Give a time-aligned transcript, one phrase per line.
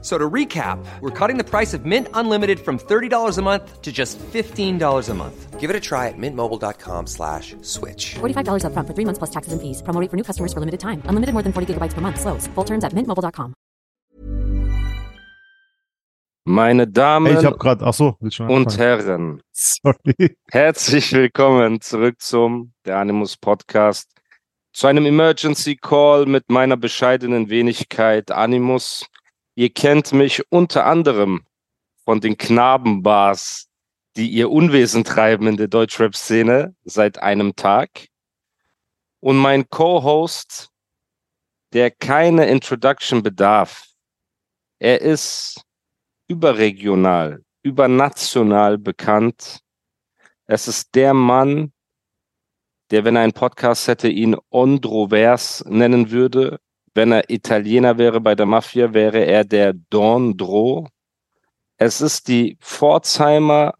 [0.00, 3.90] So to recap, we're cutting the price of Mint Unlimited from $30 a month to
[3.90, 5.58] just $15 a month.
[5.58, 8.14] Give it a try at mintmobile.com slash switch.
[8.20, 9.82] $45 upfront for three months plus taxes and fees.
[9.82, 11.02] Promo rate for new customers for limited time.
[11.06, 12.20] Unlimited more than 40 gigabytes per month.
[12.20, 12.46] Slows.
[12.54, 13.54] Full terms at mintmobile.com.
[16.44, 18.76] Meine Damen Hey, ich habe gerade, ach so, und anfangen?
[18.78, 20.36] Herren, Sorry.
[20.50, 24.10] herzlich willkommen zurück zum Der Animus Podcast,
[24.72, 29.04] zu einem Emergency Call mit meiner bescheidenen Wenigkeit Animus.
[29.58, 31.44] Ihr kennt mich unter anderem
[32.04, 33.66] von den Knabenbars,
[34.14, 38.06] die ihr Unwesen treiben in der Deutschrap-Szene seit einem Tag.
[39.18, 40.70] Und mein Co-Host,
[41.72, 43.88] der keine Introduction bedarf.
[44.78, 45.64] Er ist
[46.28, 49.58] überregional, übernational bekannt.
[50.46, 51.72] Es ist der Mann,
[52.92, 56.60] der, wenn er einen Podcast hätte, ihn Ondrovers nennen würde.
[56.94, 60.88] Wenn er Italiener wäre bei der Mafia, wäre er der Dondro.
[61.76, 63.74] Es ist die Pforzheimer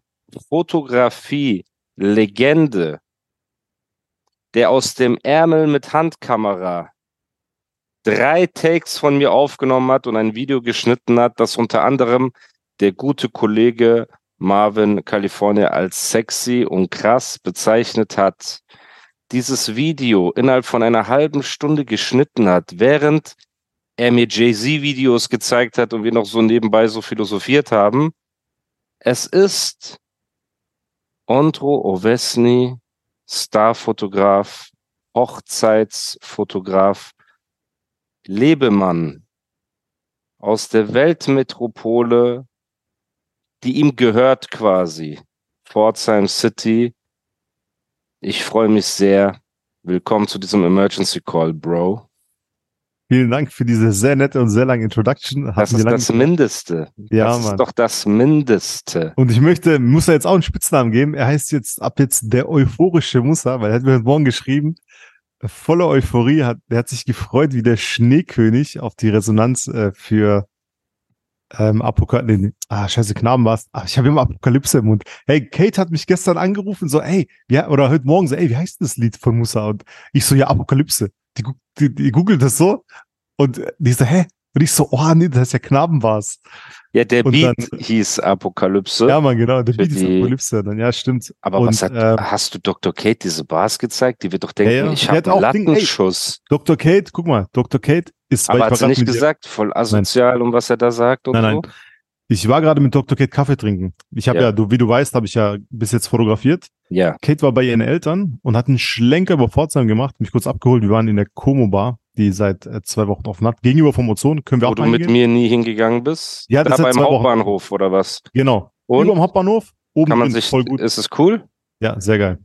[0.49, 2.99] Fotografie-Legende,
[4.53, 6.91] der aus dem Ärmel mit Handkamera
[8.03, 12.31] drei Takes von mir aufgenommen hat und ein Video geschnitten hat, das unter anderem
[12.79, 18.61] der gute Kollege Marvin California als sexy und krass bezeichnet hat,
[19.31, 23.35] dieses Video innerhalb von einer halben Stunde geschnitten hat, während
[23.97, 28.11] er mir Jay-Z-Videos gezeigt hat und wir noch so nebenbei so philosophiert haben.
[28.99, 29.99] Es ist
[31.25, 32.75] Ondro Ovesny,
[33.29, 34.69] Starfotograf,
[35.15, 37.11] Hochzeitsfotograf,
[38.25, 39.25] Lebemann
[40.39, 42.47] aus der Weltmetropole,
[43.63, 45.19] die ihm gehört quasi,
[45.65, 46.93] Pforzheim City.
[48.21, 49.39] Ich freue mich sehr.
[49.81, 52.09] Willkommen zu diesem Emergency Call, Bro.
[53.07, 55.45] Vielen Dank für diese sehr nette und sehr lange Introduction.
[55.45, 56.89] Das Hatten wir ist das Mindeste.
[56.97, 57.51] Ja, das Mann.
[57.51, 59.13] ist doch das Mindeste.
[59.15, 61.13] Und ich möchte, muss er jetzt auch einen Spitznamen geben.
[61.13, 64.75] Er heißt jetzt ab jetzt der euphorische Musa, weil er hat mir heute Morgen geschrieben,
[65.41, 70.48] voller Euphorie, hat, er hat sich gefreut wie der Schneekönig auf die Resonanz äh, für
[71.57, 72.37] ähm, Apokalypse.
[72.41, 73.67] Nee, ah, scheiße, Knaben war's.
[73.71, 75.03] Ah, ich habe immer Apokalypse im Mund.
[75.25, 78.57] Hey, Kate hat mich gestern angerufen, so, ey, ja, oder heute Morgen so, ey, wie
[78.57, 79.65] heißt das Lied von Musa?
[79.67, 79.83] Und
[80.13, 81.09] ich so, ja, Apokalypse.
[81.37, 81.43] Die,
[81.79, 82.83] die, die googelt das so
[83.37, 84.25] und die so, hä?
[84.55, 86.39] Und ich so, oh nee, das ist ja Knaben war's.
[86.91, 89.07] Ja, der Und Beat dann- hieß Apokalypse.
[89.07, 91.33] Ja, man, genau, der Beat ist die- Apokalypse dann, ja, stimmt.
[91.41, 92.91] aber und, was hat, ähm, hast du Dr.
[92.93, 94.23] Kate diese Bars gezeigt?
[94.23, 94.91] Die wird doch denken, Ja, ja.
[94.91, 96.41] ich habe einen Lattenschuss.
[96.49, 96.75] Dr.
[96.77, 97.79] Kate, guck mal, Dr.
[97.79, 101.27] Kate ist, aber hat sie nicht mit gesagt, voll asozial und was er da sagt
[101.27, 101.61] und Nein, so?
[101.61, 101.71] nein.
[102.31, 103.17] Ich war gerade mit Dr.
[103.17, 103.93] Kate Kaffee trinken.
[104.11, 104.45] Ich habe Ja.
[104.45, 106.67] ja, du, wie du weißt, habe ich ja bis jetzt fotografiert.
[106.89, 107.15] Ja.
[107.23, 110.83] Kate war bei ihren Eltern und hat einen Schlenker über Pforzheim gemacht, mich kurz abgeholt.
[110.83, 113.59] Wir waren in der Como Bar, die seit äh, zwei Wochen offen hat.
[113.63, 115.11] Gegenüber vom Ozon, können wir Wo auch du mit reingehen?
[115.11, 116.45] mir nie hingegangen bist?
[116.49, 117.13] Ja, da das seit beim Wochen.
[117.15, 118.21] Hauptbahnhof oder was?
[118.33, 118.71] Genau.
[118.85, 120.81] Und Über dem Hauptbahnhof, oben kann man sich, voll gut.
[120.81, 121.45] ist es cool?
[121.79, 122.37] Ja, sehr geil.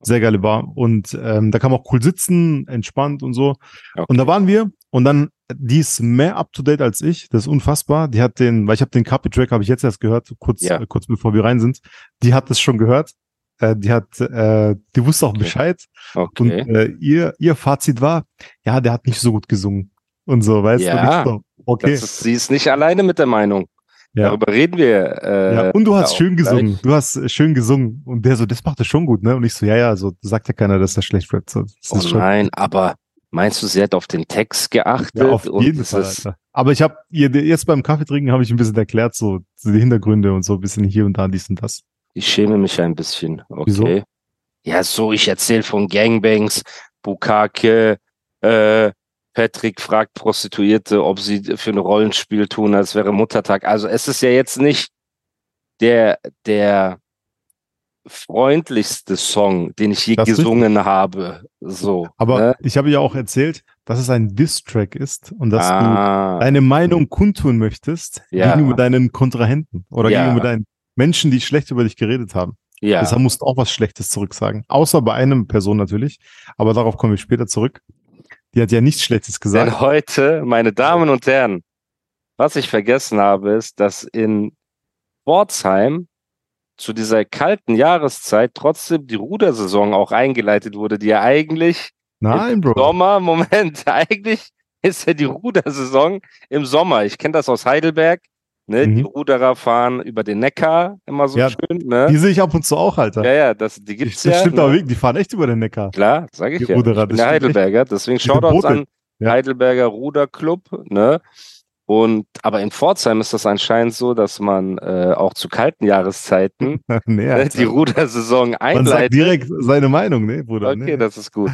[0.00, 0.70] Sehr geile Bar.
[0.74, 3.54] Und ähm, da kann man auch cool sitzen, entspannt und so.
[3.94, 4.04] Okay.
[4.06, 7.28] Und da waren wir und dann, die ist mehr up to date als ich.
[7.28, 8.06] Das ist unfassbar.
[8.06, 10.62] Die hat den, weil ich habe den Copy Track, habe ich jetzt erst gehört, kurz,
[10.62, 10.80] Ja.
[10.80, 11.80] äh, kurz bevor wir rein sind.
[12.22, 13.10] Die hat das schon gehört.
[13.58, 15.40] Äh, die hat, äh, die wusste auch Okay.
[15.40, 15.84] Bescheid.
[16.14, 16.60] Und Okay.
[16.72, 18.22] äh, ihr, ihr Fazit war,
[18.64, 19.90] ja, der hat nicht so gut gesungen.
[20.26, 21.30] Und so, weißt Ja, du?
[21.30, 21.94] Und ich so, okay.
[21.94, 23.66] Ist, sie ist nicht alleine mit der Meinung.
[24.12, 24.28] ja.
[24.28, 25.22] Darüber reden wir.
[25.24, 26.50] Äh, ja, und du hast schön gleich.
[26.50, 26.78] gesungen.
[26.82, 28.00] Du hast schön gesungen.
[28.06, 29.34] Und der so, das macht er schon gut, ne?
[29.34, 31.50] Und ich so, ja, ja, so sagt ja keiner, dass er schlecht rappt.
[31.50, 32.94] So, Oh nein, aber
[33.34, 35.22] meinst du, sie hat auf den Text geachtet?
[35.22, 36.04] ja, auf jeden Fall.
[36.04, 36.36] Alter.
[36.52, 40.32] Aber ich habe jetzt beim Kaffeetrinken habe ich ein bisschen erklärt, so, so die Hintergründe
[40.32, 41.82] und so ein bisschen hier und da, dies und das.
[42.14, 43.42] Ich schäme mich ein bisschen.
[43.48, 43.62] Okay.
[43.66, 44.02] Wieso?
[44.64, 46.62] Ja, so, ich erzähle von Gangbangs,
[47.02, 47.98] Bukake,
[48.40, 48.92] äh,
[49.34, 53.64] Patrick fragt Prostituierte, ob sie für ein Rollenspiel tun, als wäre Muttertag.
[53.64, 54.90] Also es ist ja jetzt nicht
[55.80, 57.00] der, der
[58.06, 61.42] freundlichste Song, den ich je Das gesungen habe.
[61.60, 62.08] So.
[62.16, 62.54] Aber ne?
[62.60, 66.60] ich habe ja auch erzählt, dass es ein Diss-Track ist und dass du ah, deine
[66.60, 68.54] Meinung kundtun möchtest Ja.
[68.54, 70.22] gegenüber deinen Kontrahenten oder Ja.
[70.24, 70.66] gegenüber deinen
[70.96, 72.56] Menschen, die schlecht über dich geredet haben.
[72.80, 73.00] ja.
[73.00, 74.64] Deshalb musst du auch was Schlechtes zurücksagen.
[74.68, 76.18] Außer bei einem Person natürlich.
[76.56, 77.80] Aber darauf kommen wir später zurück.
[78.54, 79.66] Die hat ja nichts Schlechtes gesagt.
[79.66, 81.62] Denn heute, meine Damen und Herren,
[82.36, 84.52] was ich vergessen habe, ist, dass in
[85.24, 86.06] Pforzheim
[86.76, 91.90] zu dieser kalten Jahreszeit trotzdem die Rudersaison auch eingeleitet wurde, die ja eigentlich
[92.20, 92.74] Nein, im Bro.
[92.76, 94.48] Sommer, Moment, eigentlich
[94.82, 97.04] ist ja die Rudersaison im Sommer.
[97.04, 98.20] Ich kenne das aus Heidelberg.
[98.66, 98.86] Ne?
[98.86, 98.96] Mhm.
[98.96, 101.78] Die Ruderer fahren über den Neckar immer so Ja, schön.
[101.84, 102.06] Ne?
[102.10, 103.22] Die sehe ich ab und zu auch, Alter.
[103.22, 104.40] Ja, ja, das, die gibt's das ja.
[104.40, 104.62] stimmt ne?
[104.62, 105.90] aber wirklich, die fahren echt über den Neckar.
[105.90, 106.76] Klar, sage ich Die ja.
[106.76, 107.42] Ruderer, ich bin das der echt.
[107.42, 108.68] Heidelberger, deswegen Shoutouts Boote.
[108.68, 108.84] an
[109.18, 109.30] Ja.
[109.32, 111.20] Heidelberger Ruderclub, ne?
[111.86, 116.80] Und aber in Pforzheim ist das anscheinend so, dass man äh, auch zu kalten Jahreszeiten
[117.06, 119.12] nee, ne, die Rudersaison Man sagt einleitet.
[119.12, 120.70] direkt seine Meinung, ne, Bruder?
[120.70, 120.98] Okay, ne?
[120.98, 121.50] das ist gut.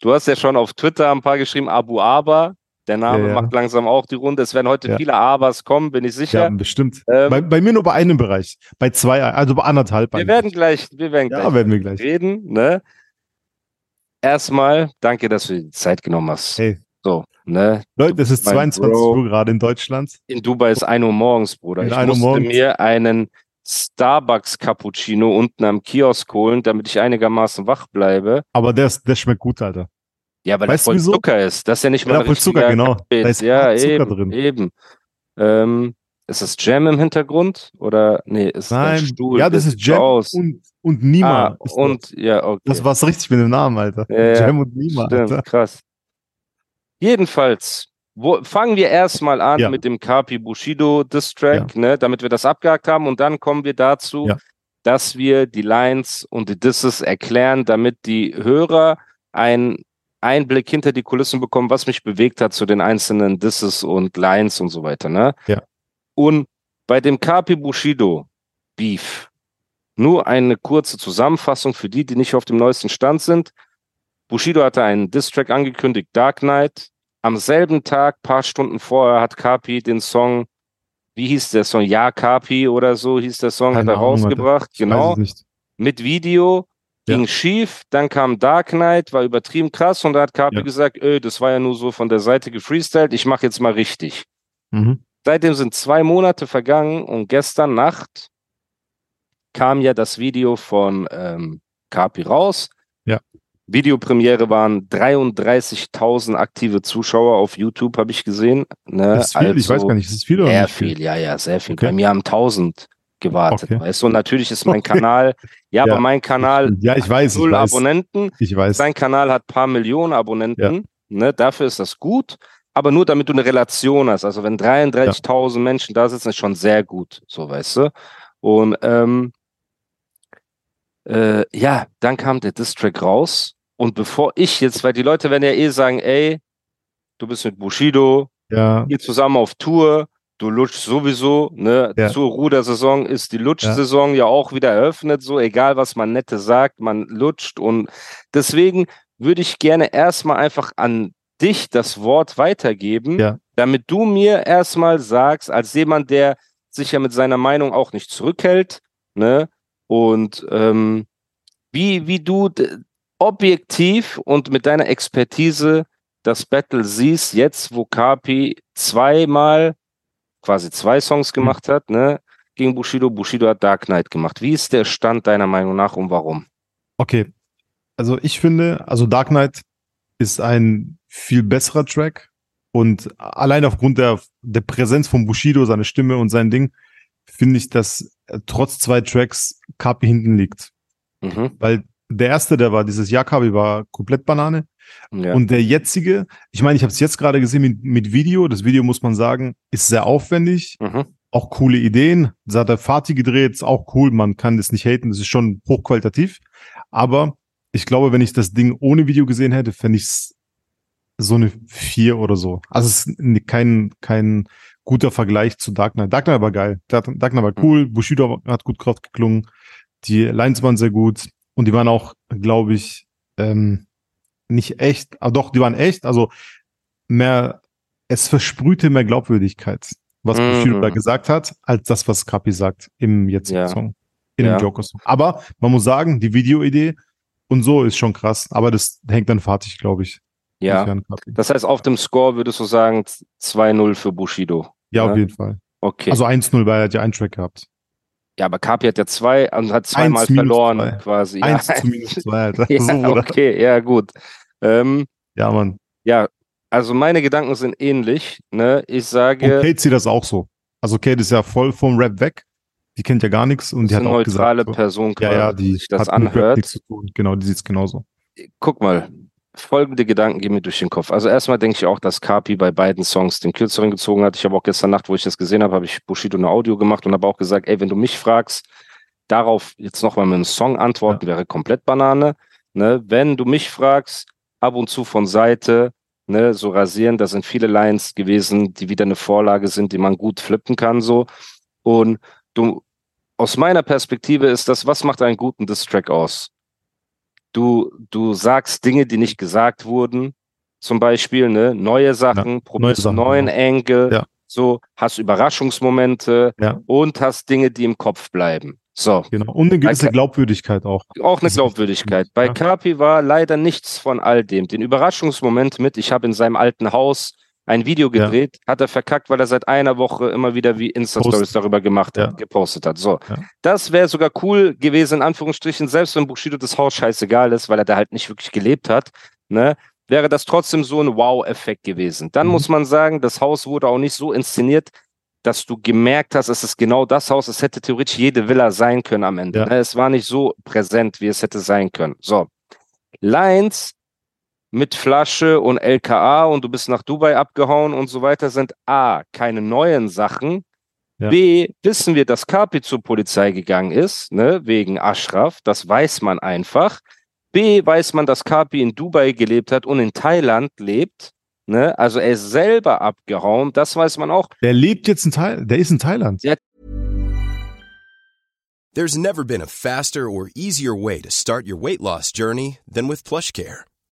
[0.00, 2.54] Du hast ja schon auf Twitter ein paar geschrieben, Abu Aber.
[2.88, 3.40] Der Name Ja, ja.
[3.40, 4.42] macht langsam auch die Runde.
[4.42, 4.96] Es werden heute Ja.
[4.96, 6.50] viele Abers kommen, bin ich ja, sicher.
[6.50, 7.02] bestimmt.
[7.08, 8.56] Ähm, bei, bei mir nur bei einem Bereich.
[8.80, 10.12] Bei zwei, also bei anderthalb.
[10.12, 10.28] wir eigentlich.
[10.28, 12.00] werden gleich, wir werden ja, gleich werden wir gleich.
[12.00, 12.42] reden.
[12.52, 12.82] Ne?
[14.20, 16.58] Erstmal, danke, dass du dir die Zeit genommen hast.
[16.58, 17.82] Hey, So, ne?
[17.96, 19.14] Leute, es ist Mein 22 Bro.
[19.16, 20.18] Uhr gerade in Deutschland.
[20.26, 21.82] In Dubai ist 1 Uhr morgens, Bruder.
[21.82, 22.48] In Ich 1 Uhr musste morgens.
[22.48, 23.28] mir einen
[23.66, 28.42] Starbucks Cappuccino unten am Kiosk holen, damit ich einigermaßen wach bleibe.
[28.52, 29.86] Aber der, ist, der schmeckt gut, Alter.
[30.44, 31.12] Ja, weil Weißt du voll wieso?
[31.12, 31.68] Zucker ist.
[31.68, 32.96] Das ist ja nicht mal Ja, voll Zucker, genau.
[32.96, 33.22] Kaffee.
[33.22, 34.32] Da ist ja, Zucker eben, drin.
[34.32, 34.70] eben.
[35.38, 35.94] Ähm,
[36.26, 37.70] ist das Jam im Hintergrund?
[37.78, 39.38] Oder nee, ist ein Nein, Stuhl.
[39.38, 40.32] ja, das der ist Jam aus.
[40.34, 41.46] und, und Nima.
[41.48, 42.60] Ah, und ja, okay.
[42.64, 44.06] Das war's richtig mit dem Namen, Alter.
[44.08, 44.34] Ja.
[44.46, 45.42] Jam und Nima, Stimmt, Alter.
[45.42, 45.80] krass.
[47.02, 49.68] Jedenfalls, wo, fangen wir erstmal an Ja.
[49.68, 53.74] mit dem Kapi Bushido Distrack, ne, damit wir das abgehakt haben und dann kommen wir
[53.74, 54.36] dazu, Ja.
[54.84, 58.98] dass wir die Lines und die Disses erklären, damit die Hörer
[59.32, 59.82] einen
[60.20, 64.60] Einblick hinter die Kulissen bekommen, was mich bewegt hat zu den einzelnen Disses und Lines
[64.60, 65.34] und so weiter, ne?
[65.48, 65.60] Ja.
[66.14, 66.46] Und
[66.86, 68.28] bei dem Kapi Bushido
[68.76, 69.28] Beef
[69.96, 73.50] nur eine kurze Zusammenfassung für die, die nicht auf dem neuesten Stand sind.
[74.28, 76.88] Bushido hatte einen Distrack angekündigt, Dark Knight.
[77.22, 80.46] Am selben Tag, paar Stunden vorher, hat Kapi den Song,
[81.14, 81.82] wie hieß der Song?
[81.82, 84.70] Ja, Kapi oder so hieß der Song, Keine hat er Ahnung, rausgebracht.
[84.76, 85.16] Genau.
[85.76, 86.66] Mit Video,
[87.08, 87.16] Ja.
[87.16, 90.62] ging schief, dann kam Dark Knight, war übertrieben krass und da hat Kapi Ja.
[90.62, 93.72] gesagt, öh, das war ja nur so von der Seite gefreestylt, ich mache jetzt mal
[93.72, 94.24] richtig.
[94.70, 95.04] Mhm.
[95.24, 98.28] Seitdem sind zwei Monate vergangen und gestern Nacht
[99.52, 101.60] kam ja das Video von ähm,
[101.90, 102.68] Kapi raus.
[103.04, 103.20] Ja.
[103.72, 108.66] Videopremiere waren 33.000 aktive Zuschauer auf YouTube, habe ich gesehen.
[108.86, 109.16] Ne?
[109.16, 111.00] Das ist viel, ich weiß Also gar nicht, ist es viel oder Sehr nicht viel,
[111.00, 111.74] ja, ja, sehr viel.
[111.74, 111.86] Okay.
[111.86, 112.86] Bei mir haben 1000
[113.20, 113.70] gewartet.
[113.70, 113.80] Okay.
[113.80, 114.92] Weißt du, und natürlich ist mein Okay.
[114.94, 115.34] Kanal,
[115.70, 117.72] ja, Ja, aber mein Kanal Ja, ich weiß, ich null weiß.
[117.72, 118.30] Abonnenten.
[118.38, 118.76] Ich weiß.
[118.76, 120.84] Sein Kanal hat paar Millionen Abonnenten.
[121.08, 122.36] Ne, dafür ist das gut.
[122.74, 124.24] Aber nur damit du eine Relation hast.
[124.24, 127.20] Also wenn 33.000 Menschen da sitzen, ist schon sehr gut.
[127.26, 127.90] So, weißt du.
[128.40, 129.32] Und ähm,
[131.04, 133.54] äh, ja, dann kam der Distrack raus.
[133.82, 136.38] Und bevor ich jetzt, weil die Leute werden ja eh sagen, ey,
[137.18, 140.06] du bist mit Bushido, Ja, ihr zusammen auf Tour,
[140.38, 141.92] du lutschst sowieso, ne?
[141.96, 142.08] Ja.
[142.08, 144.24] Zur Rudersaison ist die Lutschsaison ja.
[144.26, 147.90] auch wieder eröffnet, so egal was man nette sagt, man lutscht und
[148.32, 148.86] deswegen
[149.18, 153.38] würde ich gerne erstmal einfach an dich das Wort weitergeben, Ja.
[153.56, 156.36] damit du mir erstmal sagst, als jemand, der
[156.70, 158.78] sich ja mit seiner Meinung auch nicht zurückhält,
[159.16, 159.48] ne?
[159.88, 161.06] Und ähm,
[161.72, 162.48] wie, wie du
[163.22, 165.84] objektiv und mit deiner Expertise
[166.22, 169.74] das Battle siehst, jetzt wo Kapi zweimal,
[170.42, 172.20] quasi zwei Songs gemacht hat, ne,
[172.54, 173.10] gegen Bushido.
[173.10, 174.42] Bushido hat Dark Knight gemacht.
[174.42, 176.46] Wie ist der Stand deiner Meinung nach und warum?
[176.98, 177.32] okay.
[177.96, 179.60] Also ich finde, also Dark Knight
[180.18, 182.30] ist ein viel besserer Track
[182.72, 186.72] und allein aufgrund der, der Präsenz von Bushido, seine Stimme und sein Ding,
[187.26, 190.70] finde ich, dass trotz zwei Tracks Kapi hinten liegt.
[191.20, 191.52] Mhm.
[191.58, 191.84] Weil
[192.16, 194.66] der erste, der war dieses Jahr Kapi, war komplett Banane.
[195.12, 195.34] Ja.
[195.34, 198.48] Und der jetzige, ich meine, ich habe es jetzt gerade gesehen mit, mit Video.
[198.48, 200.76] Das Video, muss man sagen, ist sehr aufwendig.
[200.80, 201.04] mhm.
[201.34, 202.32] Auch coole Ideen.
[202.44, 204.10] Das hat der Fatih gedreht, ist auch cool.
[204.10, 205.08] Man kann das nicht haten.
[205.08, 206.40] Das ist schon hochqualitativ.
[206.90, 207.36] Aber
[207.72, 210.34] ich glaube, wenn ich das Ding ohne Video gesehen hätte, fände ich es
[211.16, 212.60] so eine vier oder so.
[212.68, 214.44] Also es ist kein, kein
[214.84, 216.12] guter Vergleich zu Dark Knight.
[216.12, 216.80] Dark Knight war geil.
[216.88, 217.88] Dark Knight war cool.
[217.88, 219.46] Bushido hat gut drauf geklungen.
[220.04, 221.28] Die Lines waren sehr gut.
[221.54, 223.06] Und die waren auch, glaube ich,
[223.38, 223.86] ähm,
[224.48, 226.04] nicht echt, aber doch, die waren echt.
[226.06, 226.30] Also
[227.08, 227.60] mehr,
[228.08, 229.90] es versprühte mehr Glaubwürdigkeit,
[230.22, 230.50] was Mhm.
[230.52, 233.68] Bushido da gesagt hat, als das, was Kapi sagt im jetzigen Ja.
[233.68, 233.94] Song.
[234.36, 234.56] In Ja.
[234.56, 235.00] dem Joker-Song.
[235.04, 236.94] Aber man muss sagen, die Videoidee
[237.48, 238.48] und so ist schon krass.
[238.50, 240.20] Aber das hängt dann fertig, glaube ich.
[240.60, 240.86] Ja.
[241.26, 243.04] Das heißt, auf dem Score würdest du sagen
[243.40, 244.68] 2-0 für Bushido.
[244.90, 245.12] Ja, Ja.
[245.12, 245.58] auf jeden Fall.
[245.80, 246.10] Okay.
[246.10, 247.66] Also 1-0, weil er hat ja einen Track gehabt.
[248.38, 250.90] Ja, aber Kapi hat ja zwei und hat zweimal Eins verloren zwei.
[250.92, 251.38] quasi.
[251.40, 251.46] Ja.
[251.46, 252.66] 1 zu minus 2, Alter.
[252.72, 254.10] ja, so, okay, ja, gut.
[254.62, 255.04] Ähm,
[255.36, 255.76] Ja, Mann.
[256.04, 256.28] ja,
[256.70, 258.40] also meine Gedanken sind ähnlich.
[258.50, 258.82] Ne?
[258.86, 260.48] Ich sage, Und Kate sieht das auch so.
[260.80, 262.42] Also Kate ist ja voll vom Rap weg.
[262.98, 265.32] Die kennt ja gar nichts und die hat eine auch neutrale gesagt, so, Person, ja,
[265.32, 266.56] ja, quasi, die sich das hat anhört.
[266.56, 267.10] nichts zu tun.
[267.14, 268.04] Genau, die sieht's genauso.
[268.60, 269.08] Guck mal,
[269.54, 271.10] folgende Gedanken gehen mir durch den Kopf.
[271.10, 274.36] Also erstmal denke ich auch, dass Kapi bei beiden Songs den kürzeren gezogen hat.
[274.36, 276.76] Ich habe auch gestern Nacht, wo ich das gesehen habe, habe ich Bushido eine Audio
[276.76, 278.66] gemacht und habe auch gesagt, ey, wenn du mich fragst,
[279.28, 282.34] darauf jetzt nochmal mit einem Song antworten, wäre komplett Banane.
[282.72, 283.02] Ne?
[283.06, 284.28] Wenn du mich fragst,
[284.60, 285.92] ab und zu von Seite,
[286.26, 290.16] ne, so rasieren, da sind viele Lines gewesen, die wieder eine Vorlage sind, die man
[290.16, 291.26] gut flippen kann, so.
[291.82, 292.18] Und
[292.54, 292.82] du,
[293.36, 296.50] aus meiner Perspektive ist das, was macht einen guten Distrack aus?
[297.52, 300.34] Du, du sagst Dinge, die nicht gesagt wurden,
[300.80, 303.54] zum Beispiel, ne, neue Sachen, Ja, probierst neue Sachen, neuen ja.
[303.54, 304.24] Angle, Ja.
[304.46, 306.80] so, hast Überraschungsmomente Ja.
[306.86, 308.78] und hast Dinge, die im Kopf bleiben.
[308.94, 309.24] So.
[309.30, 309.52] Genau.
[309.52, 311.04] Und eine gewisse Ka- Glaubwürdigkeit auch.
[311.22, 312.28] Auch eine Glaubwürdigkeit.
[312.34, 312.48] Bei.
[312.48, 314.68] Kapi war leider nichts von all dem.
[314.68, 317.32] Den Überraschungsmoment mit, ich habe in seinem alten Haus
[317.66, 318.24] ein Video Ja.
[318.24, 322.18] gedreht, hat er verkackt, weil er seit einer Woche immer wieder wie Insta-Stories darüber gemacht
[322.18, 322.36] hat, Ja.
[322.36, 322.98] gepostet hat.
[322.98, 323.20] So.
[323.28, 323.36] Ja.
[323.62, 327.78] Das wäre sogar cool gewesen, in Anführungsstrichen, selbst wenn Bushido das Haus scheißegal ist, weil
[327.78, 329.10] er da halt nicht wirklich gelebt hat,
[329.48, 329.76] ne?
[330.08, 332.30] Wäre das trotzdem so ein Wow-Effekt gewesen.
[332.32, 332.52] Dann Mhm.
[332.52, 334.88] muss man sagen, das Haus wurde auch nicht so inszeniert,
[335.44, 339.02] dass du gemerkt hast, es ist genau das Haus, es hätte theoretisch jede Villa sein
[339.02, 339.60] können am Ende.
[339.60, 339.66] Ja.
[339.66, 339.78] Ne?
[339.78, 342.14] Es war nicht so präsent, wie es hätte sein können.
[342.20, 342.48] So.
[343.20, 343.92] Lines
[344.72, 349.22] mit Flasche und LKA und du bist nach Dubai abgehauen und so weiter sind A,
[349.32, 350.64] keine neuen Sachen.
[351.18, 351.28] Ja.
[351.28, 355.58] B, wissen wir, dass Kapi zur Polizei gegangen ist, ne, wegen Ashraf.
[355.62, 357.00] Das weiß man einfach.
[357.52, 361.32] B, weiß man, dass Kapi in Dubai gelebt hat und in Thailand lebt.
[361.66, 361.96] Ne?
[361.98, 363.72] Also er ist selber abgehauen.
[363.72, 364.48] Das weiß man auch.
[364.62, 365.70] Der lebt jetzt in Thailand.
[365.70, 366.42] Der ist in Thailand.
[368.94, 373.08] There's never been a faster or easier way to start your weight loss journey than
[373.08, 373.84] with PlushCare.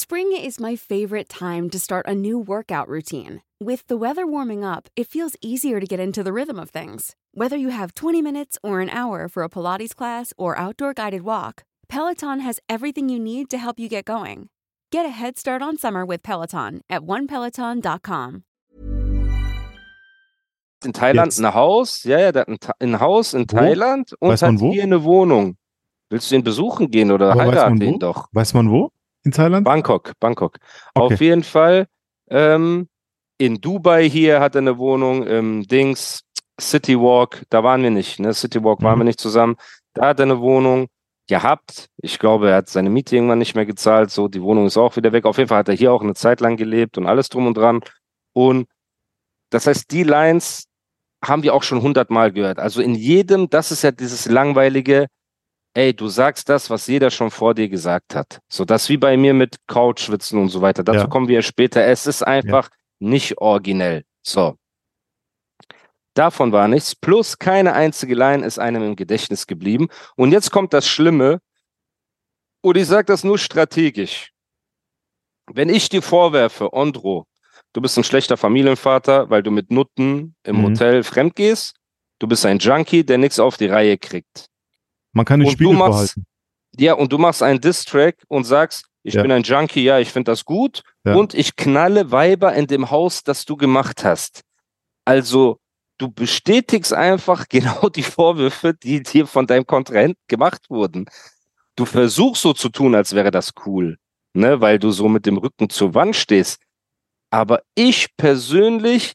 [0.00, 3.42] Spring is my favorite time to start a new workout routine.
[3.58, 7.16] With the weather warming up, it feels easier to get into the rhythm of things.
[7.34, 11.22] Whether you have 20 minutes or an hour for a Pilates class or outdoor guided
[11.22, 14.50] walk, Peloton has everything you need to help you get going.
[14.92, 18.44] Get a head start on summer with Peloton at onepeloton.com.
[20.84, 21.40] In Thailand Jetzt.
[21.40, 23.56] ein Haus, ja, ja, der hat ein, Tha- ein Haus in Wo?
[23.56, 25.56] Thailand und Weiß man hat hier eine Wohnung.
[26.08, 27.84] Willst du ihn besuchen gehen oder Aber weiß heirate man wo?
[27.84, 28.28] ihn doch?
[28.32, 28.90] Weiß man wo?
[29.28, 29.64] In Thailand?
[29.66, 30.56] Bangkok, Bangkok.
[30.94, 31.14] Okay.
[31.14, 31.86] Auf jeden Fall.
[32.30, 32.88] Ähm,
[33.36, 36.22] in Dubai hier hat er eine Wohnung, im Dings,
[36.58, 38.32] City Walk, da waren wir nicht, ne?
[38.32, 39.00] City Walk waren Mhm.
[39.00, 39.56] wir nicht zusammen.
[39.92, 40.86] Da hat er eine Wohnung
[41.28, 41.88] gehabt.
[41.98, 44.10] Ich glaube, er hat seine Miete irgendwann nicht mehr gezahlt.
[44.10, 45.26] So, die Wohnung ist auch wieder weg.
[45.26, 47.54] Auf jeden Fall hat er hier auch eine Zeit lang gelebt und alles drum und
[47.54, 47.80] dran.
[48.32, 48.66] Und
[49.50, 50.64] das heißt, die Lines
[51.22, 52.58] haben wir auch schon hundertmal gehört.
[52.58, 55.06] Also in jedem, das ist ja dieses langweilige,
[55.78, 58.40] ey, du sagst das, was jeder schon vor dir gesagt hat.
[58.48, 60.82] So das wie bei mir mit Couchwitzen und so weiter.
[60.82, 61.06] Dazu Ja.
[61.06, 61.84] kommen wir ja später.
[61.86, 62.68] Es ist einfach
[62.98, 64.04] nicht originell.
[64.22, 64.56] So.
[66.14, 66.96] Davon war nichts.
[66.96, 69.86] Plus keine einzige Line ist einem im Gedächtnis geblieben.
[70.16, 71.38] Und jetzt kommt das Schlimme.
[72.60, 74.32] Und ich sage das nur strategisch.
[75.46, 77.26] Wenn ich dir vorwerfe, Ondro,
[77.72, 80.64] du bist ein schlechter Familienvater, weil du mit Nutten im Mhm.
[80.64, 81.76] Hotel fremd gehst,
[82.18, 84.48] du bist ein Junkie, der nichts auf die Reihe kriegt.
[85.18, 86.26] Man kann den Und du Spiegel machst- vorhalten.
[86.78, 89.22] Ja, und du machst einen Diss-Track und sagst, ich Ja.
[89.22, 90.82] bin ein Junkie, ja, ich finde das gut.
[91.04, 91.16] Ja.
[91.16, 94.42] Und ich knalle Weiber in dem Haus, das du gemacht hast.
[95.04, 95.58] Also,
[95.98, 101.06] du bestätigst einfach genau die Vorwürfe, die dir von deinem Kontrahent gemacht wurden.
[101.74, 103.98] Du versuchst so zu tun, als wäre das cool,
[104.34, 106.60] ne, weil du so mit dem Rücken zur Wand stehst.
[107.30, 109.14] Aber ich persönlich,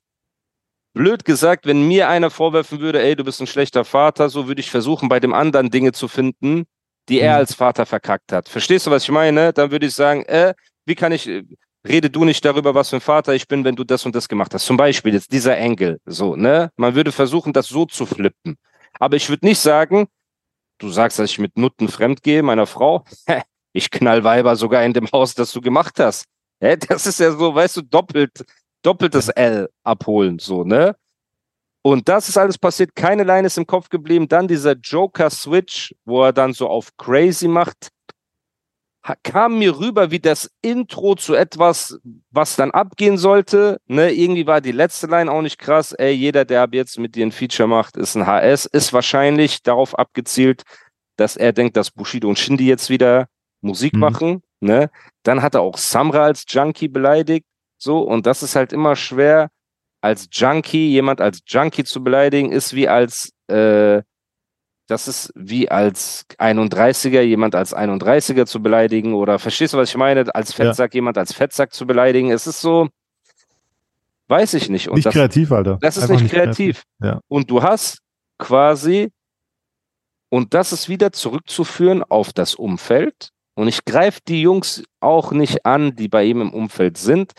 [0.93, 4.61] blöd gesagt, wenn mir einer vorwerfen würde, ey, du bist ein schlechter Vater, so würde
[4.61, 6.65] ich versuchen, bei dem anderen Dinge zu finden,
[7.09, 7.37] die er Mhm.
[7.39, 8.47] als Vater verkackt hat.
[8.49, 9.53] Verstehst du, was ich meine?
[9.53, 10.53] Dann würde ich sagen, äh,
[10.85, 11.43] wie kann ich, äh,
[11.87, 14.29] rede du nicht darüber, was für ein Vater ich bin, wenn du das und das
[14.29, 14.65] gemacht hast.
[14.65, 16.71] Zum Beispiel jetzt dieser Engel, so, ne?
[16.77, 18.55] Man würde versuchen, das so zu flippen.
[18.99, 20.07] Aber ich würde nicht sagen,
[20.77, 23.03] du sagst, dass ich mit Nutten fremdgehe, meiner Frau,
[23.73, 26.25] ich knall Weiber sogar in dem Haus, das du gemacht hast.
[26.61, 28.45] Hä, das ist ja so, weißt du, doppelt,
[28.83, 30.95] doppeltes L abholen, so, ne?
[31.81, 34.29] Und das ist alles passiert, keine Line ist im Kopf geblieben.
[34.29, 37.89] Dann dieser Joker-Switch, wo er dann so auf crazy macht,
[39.21, 41.99] kam mir rüber wie das Intro zu etwas,
[42.31, 43.81] was dann abgehen sollte.
[43.87, 44.13] Ne?
[44.13, 45.91] Irgendwie war die letzte Line auch nicht krass.
[45.91, 48.65] Ey, jeder, der ab jetzt mit dir ein Feature macht, ist ein HS.
[48.65, 50.63] Ist wahrscheinlich darauf abgezielt,
[51.17, 53.27] dass er denkt, dass Bushido und Shindy jetzt wieder
[53.59, 53.99] Musik Mhm.
[53.99, 54.43] machen.
[54.61, 54.89] Ne?
[55.23, 57.45] Dann hat er auch Samra als Junkie beleidigt.
[57.83, 59.49] So, und das ist halt immer schwer
[59.99, 64.01] als Junkie, jemand als Junkie zu beleidigen, ist wie als, äh,
[64.87, 69.97] das ist wie als 31er jemand als 31er zu beleidigen oder verstehst du, was ich
[69.97, 70.33] meine?
[70.33, 72.31] Als Fettsack jemand als Fettsack zu beleidigen.
[72.31, 72.87] Es ist so,
[74.29, 74.87] weiß ich nicht.
[74.87, 75.77] Und Nicht das, kreativ, Alter.
[75.81, 76.83] das ist Einfach nicht kreativ.
[77.01, 77.19] Ja.
[77.27, 77.99] Und du hast
[78.37, 79.11] quasi,
[80.29, 83.31] und das ist wieder zurückzuführen auf das Umfeld.
[83.55, 87.33] Und ich greife die Jungs auch nicht an, die bei ihm im Umfeld sind,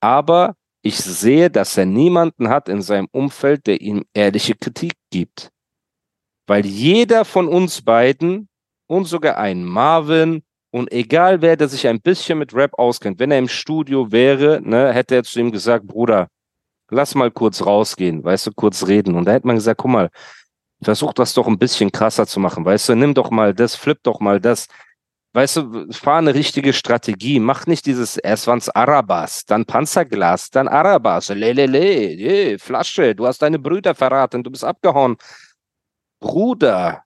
[0.00, 5.50] aber ich sehe, dass er niemanden hat in seinem Umfeld, der ihm ehrliche Kritik gibt.
[6.46, 8.48] Weil jeder von uns beiden
[8.86, 13.30] und sogar ein Marvin und egal wer, der sich ein bisschen mit Rap auskennt, wenn
[13.30, 16.28] er im Studio wäre, ne, hätte er zu ihm gesagt, Bruder,
[16.90, 19.14] lass mal kurz rausgehen, weißt du, kurz reden.
[19.14, 20.10] Und da hätte man gesagt, guck mal,
[20.82, 23.98] versuch das doch ein bisschen krasser zu machen, weißt du, nimm doch mal das, flip
[24.02, 24.68] doch mal das.
[25.36, 27.38] Weißt du, fahr eine richtige Strategie.
[27.40, 33.42] Mach nicht dieses, erst waren's Arabas, dann Panzerglas, dann Arabas, lelele, je, Flasche, du hast
[33.42, 35.18] deine Brüder verraten, du bist abgehauen.
[36.20, 37.02] Bruder,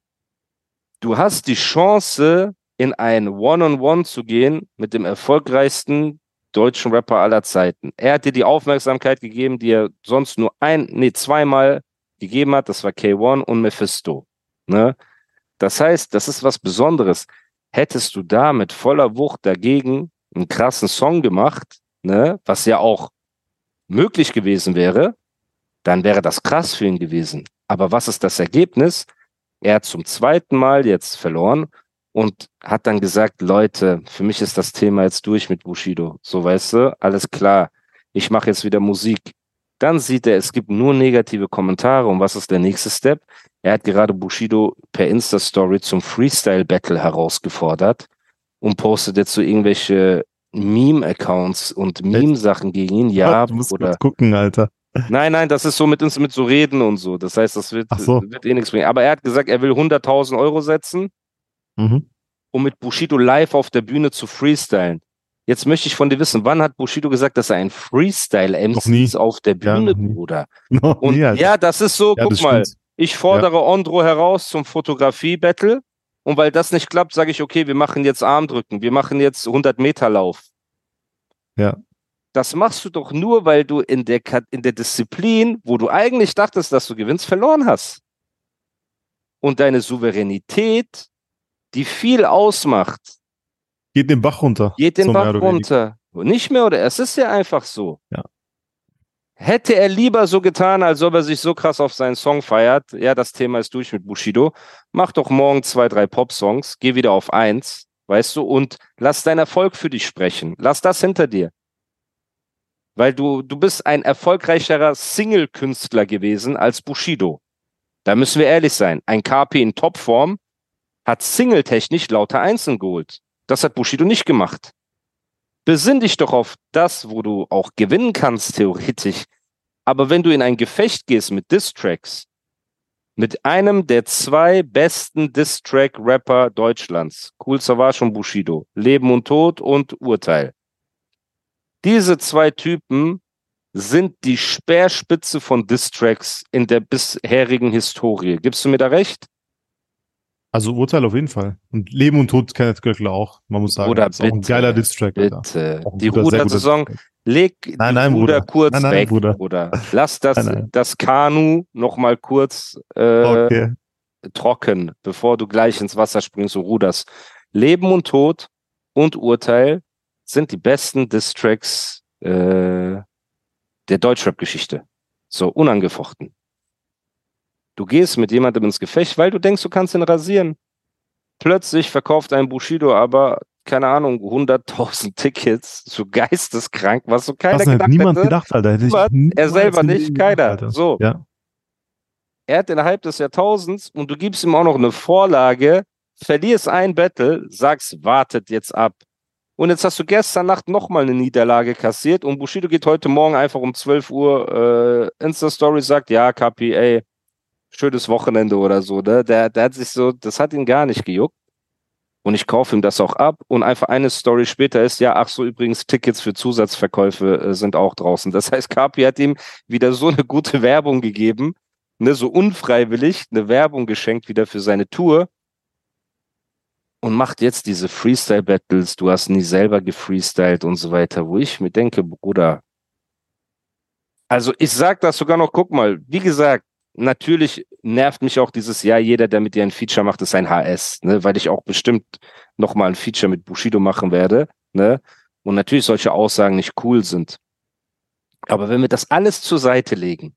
[1.00, 6.20] du hast die Chance, in ein One-on-One zu gehen mit dem erfolgreichsten
[6.52, 7.90] deutschen Rapper aller Zeiten.
[7.96, 11.80] Er hat dir die Aufmerksamkeit gegeben, die er sonst nur ein, nee, zweimal
[12.20, 12.68] gegeben hat.
[12.68, 14.24] Das war K1 und Mephisto.
[14.68, 14.94] Ne?
[15.58, 17.26] Das heißt, das ist was Besonderes.
[17.72, 23.10] Hättest du da mit voller Wucht dagegen einen krassen Song gemacht, ne, was ja auch
[23.88, 25.16] möglich gewesen wäre,
[25.82, 27.44] dann wäre das krass für ihn gewesen.
[27.68, 29.06] Aber was ist das Ergebnis?
[29.60, 31.66] Er hat zum zweiten Mal jetzt verloren
[32.12, 36.18] und hat dann gesagt, Leute, für mich ist das Thema jetzt durch mit Bushido.
[36.22, 37.70] So weißt du, alles klar.
[38.12, 39.20] Ich mache jetzt wieder Musik.
[39.80, 42.06] Dann sieht er, es gibt nur negative Kommentare.
[42.06, 43.22] Und was ist der nächste Step?
[43.62, 48.06] Er hat gerade Bushido per Insta-Story zum Freestyle-Battle herausgefordert
[48.60, 53.10] und postet jetzt so irgendwelche Meme-Accounts und Meme-Sachen gegen ihn.
[53.10, 54.68] Ja, du musst oder gucken, Alter.
[55.08, 57.16] Nein, nein, das ist so mit uns mit so Reden und so.
[57.16, 58.22] Das heißt, das wird, so.
[58.26, 58.86] wird eh nichts bringen.
[58.86, 61.10] Aber er hat gesagt, er will 100.000 Euro setzen,
[61.76, 62.10] Mhm.
[62.50, 65.00] um mit Bushido live auf der Bühne zu freestylen.
[65.50, 69.16] Jetzt möchte ich von dir wissen, wann hat Bushido gesagt, dass er ein Freestyle-MC ist
[69.16, 70.14] auf der Ja, Bühne, nie.
[70.14, 70.46] Bruder?
[70.68, 72.78] Noch Und nie, ja, das ist so, Ja, guck mal, stimmt.
[72.94, 75.80] ich fordere Ondro heraus zum Fotografie-Battle.
[76.22, 79.44] Und weil das nicht klappt, sage ich, okay, wir machen jetzt Armdrücken, wir machen jetzt
[79.48, 80.44] 100 Meter Lauf.
[81.56, 81.76] Ja.
[82.32, 84.20] Das machst du doch nur, weil du in der,
[84.52, 88.02] in der Disziplin, wo du eigentlich dachtest, dass du gewinnst, verloren hast.
[89.40, 91.08] Und deine Souveränität,
[91.74, 93.19] die viel ausmacht,
[93.92, 94.74] Geht den Bach runter.
[94.76, 95.96] geht den So Bach runter.
[96.12, 96.82] Nicht mehr, oder?
[96.82, 98.00] Es ist ja einfach so.
[98.10, 98.22] Ja.
[99.34, 102.92] Hätte er lieber so getan, als ob er sich so krass auf seinen Song feiert,
[102.92, 104.52] ja, das Thema ist durch mit Bushido,
[104.92, 109.38] mach doch morgen zwei, drei Pop-Songs, geh wieder auf eins, weißt du, und lass dein
[109.38, 110.54] Erfolg für dich sprechen.
[110.58, 111.50] Lass das hinter dir.
[112.96, 117.40] Weil du, du bist ein erfolgreicherer Single-Künstler gewesen als Bushido.
[118.04, 119.00] Da müssen wir ehrlich sein.
[119.06, 120.38] Ein KP in Topform
[121.06, 123.20] hat singletechnisch lauter Einzeln geholt.
[123.50, 124.70] Das hat Bushido nicht gemacht.
[125.64, 129.24] Besinn dich doch auf das, wo du auch gewinnen kannst, theoretisch.
[129.84, 132.26] Aber wenn du in ein Gefecht gehst mit Distracks,
[133.16, 140.00] mit einem der zwei besten Distrack-Rapper Deutschlands, Cool Savage und Bushido, Leben und Tod und
[140.00, 140.52] Urteil.
[141.84, 143.20] Diese zwei Typen
[143.72, 148.36] sind die Speerspitze von Distracks in der bisherigen Historie.
[148.36, 149.26] Gibst du mir da recht?
[150.52, 151.56] Also Urteil auf jeden Fall.
[151.70, 153.40] Und Leben und Tod Kenneth Göckler auch.
[153.48, 155.14] Man muss sagen, Oder das ist auch ein bitte, geiler Distrack.
[155.14, 155.80] Bitte.
[155.94, 156.88] Die Ruder-Saison,
[157.24, 158.46] leg Nein, die nein, Ruder Bruder.
[158.46, 159.34] kurz Nein, nein, weg, Bruder.
[159.34, 159.70] Bruder.
[159.92, 163.72] Lass das, Nein, das Kanu noch mal kurz äh, Okay.
[164.34, 167.08] trocken, bevor du gleich ins Wasser springst und ruderst.
[167.52, 168.48] Leben und Tod
[168.92, 169.82] und Urteil
[170.24, 172.28] sind die besten Distracks äh,
[173.88, 174.82] der Deutschrap-Geschichte.
[175.28, 176.34] So unangefochten.
[177.80, 180.58] Du gehst mit jemandem ins Gefecht, weil du denkst, du kannst ihn rasieren.
[181.38, 187.66] Plötzlich verkauft ein Bushido aber, keine Ahnung, 100.000 Tickets, so geisteskrank, was so keiner Das
[187.68, 188.26] hat gedacht niemand hätte.
[188.26, 188.72] gedacht, Alter.
[188.72, 190.56] Hätte er selber nicht, keiner.
[190.56, 190.74] gedacht.
[190.74, 190.98] So.
[191.00, 191.24] Ja.
[192.46, 195.84] Er hat Hype des Jahrtausends und du gibst ihm auch noch eine Vorlage,
[196.22, 198.92] verlierst ein Battle, sagst, wartet jetzt ab.
[199.56, 203.36] Und jetzt hast du gestern Nacht nochmal eine Niederlage kassiert und Bushido geht heute Morgen
[203.36, 207.02] einfach um 12 Uhr äh, Insta-Story, sagt, ja, Kapi, ey,
[207.70, 209.00] schönes Wochenende oder so.
[209.00, 209.24] Ne?
[209.24, 211.34] Der, der hat sich so, das hat ihn gar nicht gejuckt.
[212.22, 213.36] Und ich kaufe ihm das auch ab.
[213.48, 217.76] Und einfach eine Story später ist, ja, ach so, übrigens, Tickets für Zusatzverkäufe äh, sind
[217.76, 218.30] auch draußen.
[218.30, 221.54] Das heißt, Kapi hat ihm wieder so eine gute Werbung gegeben,
[221.98, 225.28] ne, so unfreiwillig eine Werbung geschenkt wieder für seine Tour
[227.00, 231.60] und macht jetzt diese Freestyle-Battles, du hast nie selber gefreestylt und so weiter, wo ich
[231.60, 232.62] mir denke, Bruder,
[234.28, 236.64] Also ich sag das sogar noch, guck mal, wie gesagt,
[237.00, 240.48] natürlich nervt mich auch dieses Jahr, jeder, der mit dir ein Feature macht, ist ein
[240.50, 241.24] HS, ne?
[241.24, 242.04] weil ich auch bestimmt
[242.56, 244.48] nochmal ein Feature mit Bushido machen werde.
[244.72, 245.00] Ne?
[245.42, 247.38] Und natürlich solche Aussagen nicht cool sind.
[248.48, 250.34] Aber wenn wir das alles zur Seite legen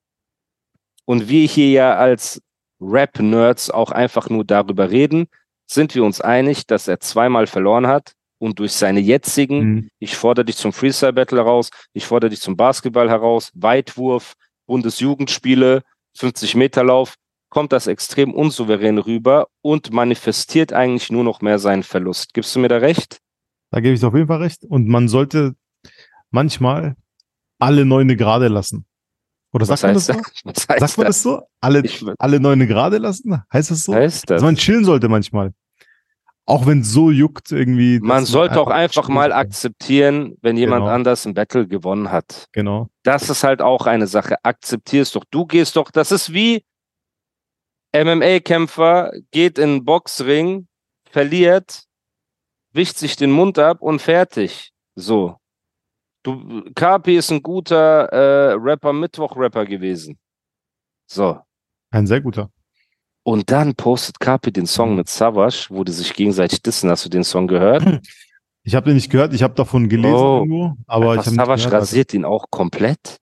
[1.06, 2.42] und wir hier ja als
[2.82, 5.28] Rap-Nerds auch einfach nur darüber reden,
[5.66, 9.90] sind wir uns einig, dass er zweimal verloren hat und durch seine jetzigen, Mhm.
[10.00, 14.34] ich fordere dich zum Freestyle-Battle heraus, ich fordere dich zum Basketball heraus, Weitwurf,
[14.66, 15.84] Bundesjugendspiele,
[16.18, 17.16] 50-Meter-Lauf,
[17.50, 22.34] kommt das extrem unsouverän rüber und manifestiert eigentlich nur noch mehr seinen Verlust.
[22.34, 23.20] Gibst du mir da recht?
[23.70, 24.64] Da gebe ich auf jeden Fall recht.
[24.66, 25.56] Und man sollte
[26.32, 26.96] manchmal
[27.60, 28.86] alle Neune gerade lassen.
[29.52, 30.14] Oder sagt man das so?
[30.46, 31.42] Was heißt Sagt man das so?
[31.62, 31.84] Alle,
[32.18, 33.44] alle Neune gerade lassen?
[33.54, 33.94] Heißt das so?
[33.94, 34.36] heißt das?
[34.36, 35.54] Also man chillen sollte manchmal.
[36.46, 38.00] Auch wenn es so juckt irgendwie.
[38.02, 40.94] Man sollte auch einfach mal akzeptieren, wenn jemand Genau.
[40.94, 42.48] anders ein Battle gewonnen hat.
[42.52, 42.90] Genau.
[43.04, 44.36] Das ist halt auch eine Sache.
[44.44, 45.24] Akzeptierst doch.
[45.32, 46.66] Du gehst doch, das ist wie
[47.96, 50.68] MMA-Kämpfer geht in den Boxring,
[51.10, 51.86] verliert,
[52.74, 54.72] wischt sich den Mund ab und fertig.
[54.96, 55.38] So.
[56.24, 60.18] Du, Kapi ist ein guter äh, Rapper, Mittwoch-Rapper gewesen.
[61.08, 61.40] So.
[61.92, 62.50] Ein sehr guter.
[63.24, 66.90] Und dann postet Kapi den Song mit Savage, wo die sich gegenseitig dissen.
[66.90, 67.84] Hast du den Song gehört?
[68.66, 70.38] Ich habe den nicht gehört, ich habe davon gelesen Oh.
[70.38, 71.74] irgendwo, aber ich habe Savage gehört.
[71.74, 71.78] also.
[71.80, 73.18] rasiert ihn auch komplett.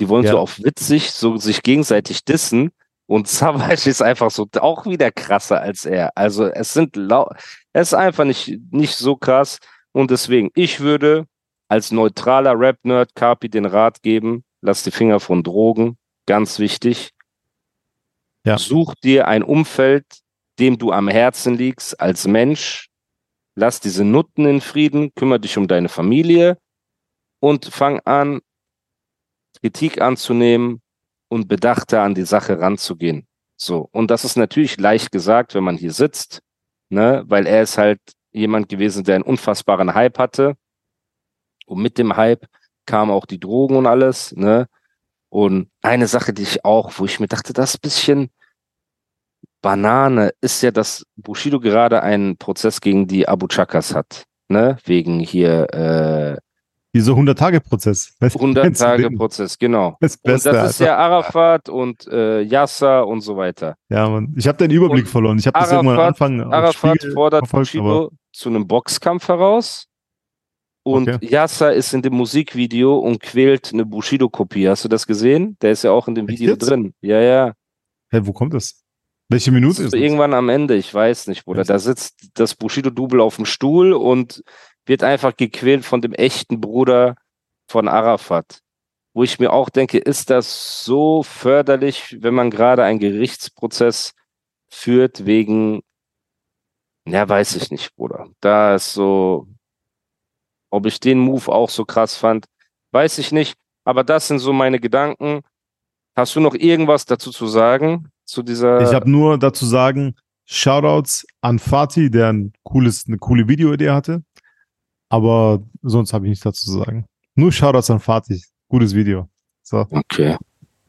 [0.00, 0.32] Die wollen Ja.
[0.32, 2.72] so auf witzig, so sich gegenseitig dissen.
[3.06, 3.28] Und
[3.76, 6.10] Savage ist einfach so auch wieder krasser als er.
[6.16, 7.30] Also es sind lau
[7.72, 9.58] es ist einfach nicht, nicht so krass.
[9.92, 11.26] Und deswegen, ich würde
[11.68, 15.98] als neutraler Rap-Nerd Kapi den Rat geben, lass die Finger von Drogen.
[16.26, 17.10] Ganz wichtig.
[18.44, 18.58] Ja.
[18.58, 20.06] Such dir ein Umfeld,
[20.58, 22.88] dem du am Herzen liegst als Mensch.
[23.54, 26.58] Lass diese Nutten in Frieden, kümmere dich um deine Familie
[27.40, 28.40] und fang an,
[29.60, 30.80] Kritik anzunehmen
[31.28, 33.26] und bedachter an die Sache ranzugehen.
[33.56, 33.88] So.
[33.92, 36.40] Und das ist natürlich leicht gesagt, wenn man hier sitzt,
[36.88, 38.00] ne, weil er ist halt
[38.32, 40.54] jemand gewesen, der einen unfassbaren Hype hatte.
[41.66, 42.46] Und mit dem Hype
[42.86, 44.66] kamen auch die Drogen und alles, ne.
[45.30, 48.30] Und eine Sache, die ich auch, wo ich mir dachte, das ist ein bisschen
[49.62, 55.20] Banane, ist ja, dass Bushido gerade einen Prozess gegen die Abu Chakas hat, ne, wegen
[55.20, 56.36] hier, äh,
[56.94, 58.16] Dieser 100-Tage-Prozess.
[58.20, 59.96] 100 Tage Prozess, genau.
[60.00, 63.76] Das Und Beste, das ist ja Arafat und äh, Yasser und so weiter.
[63.88, 64.34] Ja, Mann.
[64.36, 65.38] Ich habe den Überblick Und verloren.
[65.38, 69.28] Ich habe das irgendwann am Arafat- Anfang Arafat fordert verfolgt, aber Bushido zu einem Boxkampf
[69.28, 69.86] heraus.
[70.82, 71.26] Und Okay.
[71.26, 74.68] Yasser ist in dem Musikvideo und quält eine Bushido-Kopie.
[74.68, 75.56] Hast du das gesehen?
[75.60, 76.68] Der ist ja auch in dem Echt Video jetzt?
[76.68, 76.94] drin.
[77.00, 77.52] Ja, ja.
[78.10, 78.82] Hä, wo kommt das?
[79.28, 80.00] Welche Minute ist ist das?
[80.00, 81.62] irgendwann am Ende, ich weiß nicht, Bruder.
[81.64, 84.42] Da sitzt das Bushido-Double auf dem Stuhl und
[84.86, 87.14] wird einfach gequält von dem echten Bruder
[87.68, 88.60] von Arafat.
[89.12, 94.14] Wo ich mir auch denke, ist das so förderlich, wenn man gerade einen Gerichtsprozess
[94.68, 95.82] führt wegen,
[97.06, 98.26] ja, weiß ich nicht, Bruder.
[98.40, 99.46] Da ist so,
[100.70, 102.46] ob ich den Move auch so krass fand,
[102.92, 103.56] weiß ich nicht.
[103.84, 105.40] Aber das sind so meine Gedanken.
[106.16, 108.08] Hast du noch irgendwas dazu zu sagen?
[108.24, 108.80] Zu dieser.
[108.82, 114.22] Ich habe nur dazu sagen, Shoutouts an Fatih, der ein cooles, eine coole Videoidee hatte.
[115.08, 117.06] Aber sonst habe ich nichts dazu zu sagen.
[117.34, 118.42] Nur Shoutouts an Fatih.
[118.68, 119.28] Gutes Video.
[119.62, 119.86] So.
[119.90, 120.36] Okay.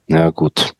[0.08, 0.74] Ja, gut.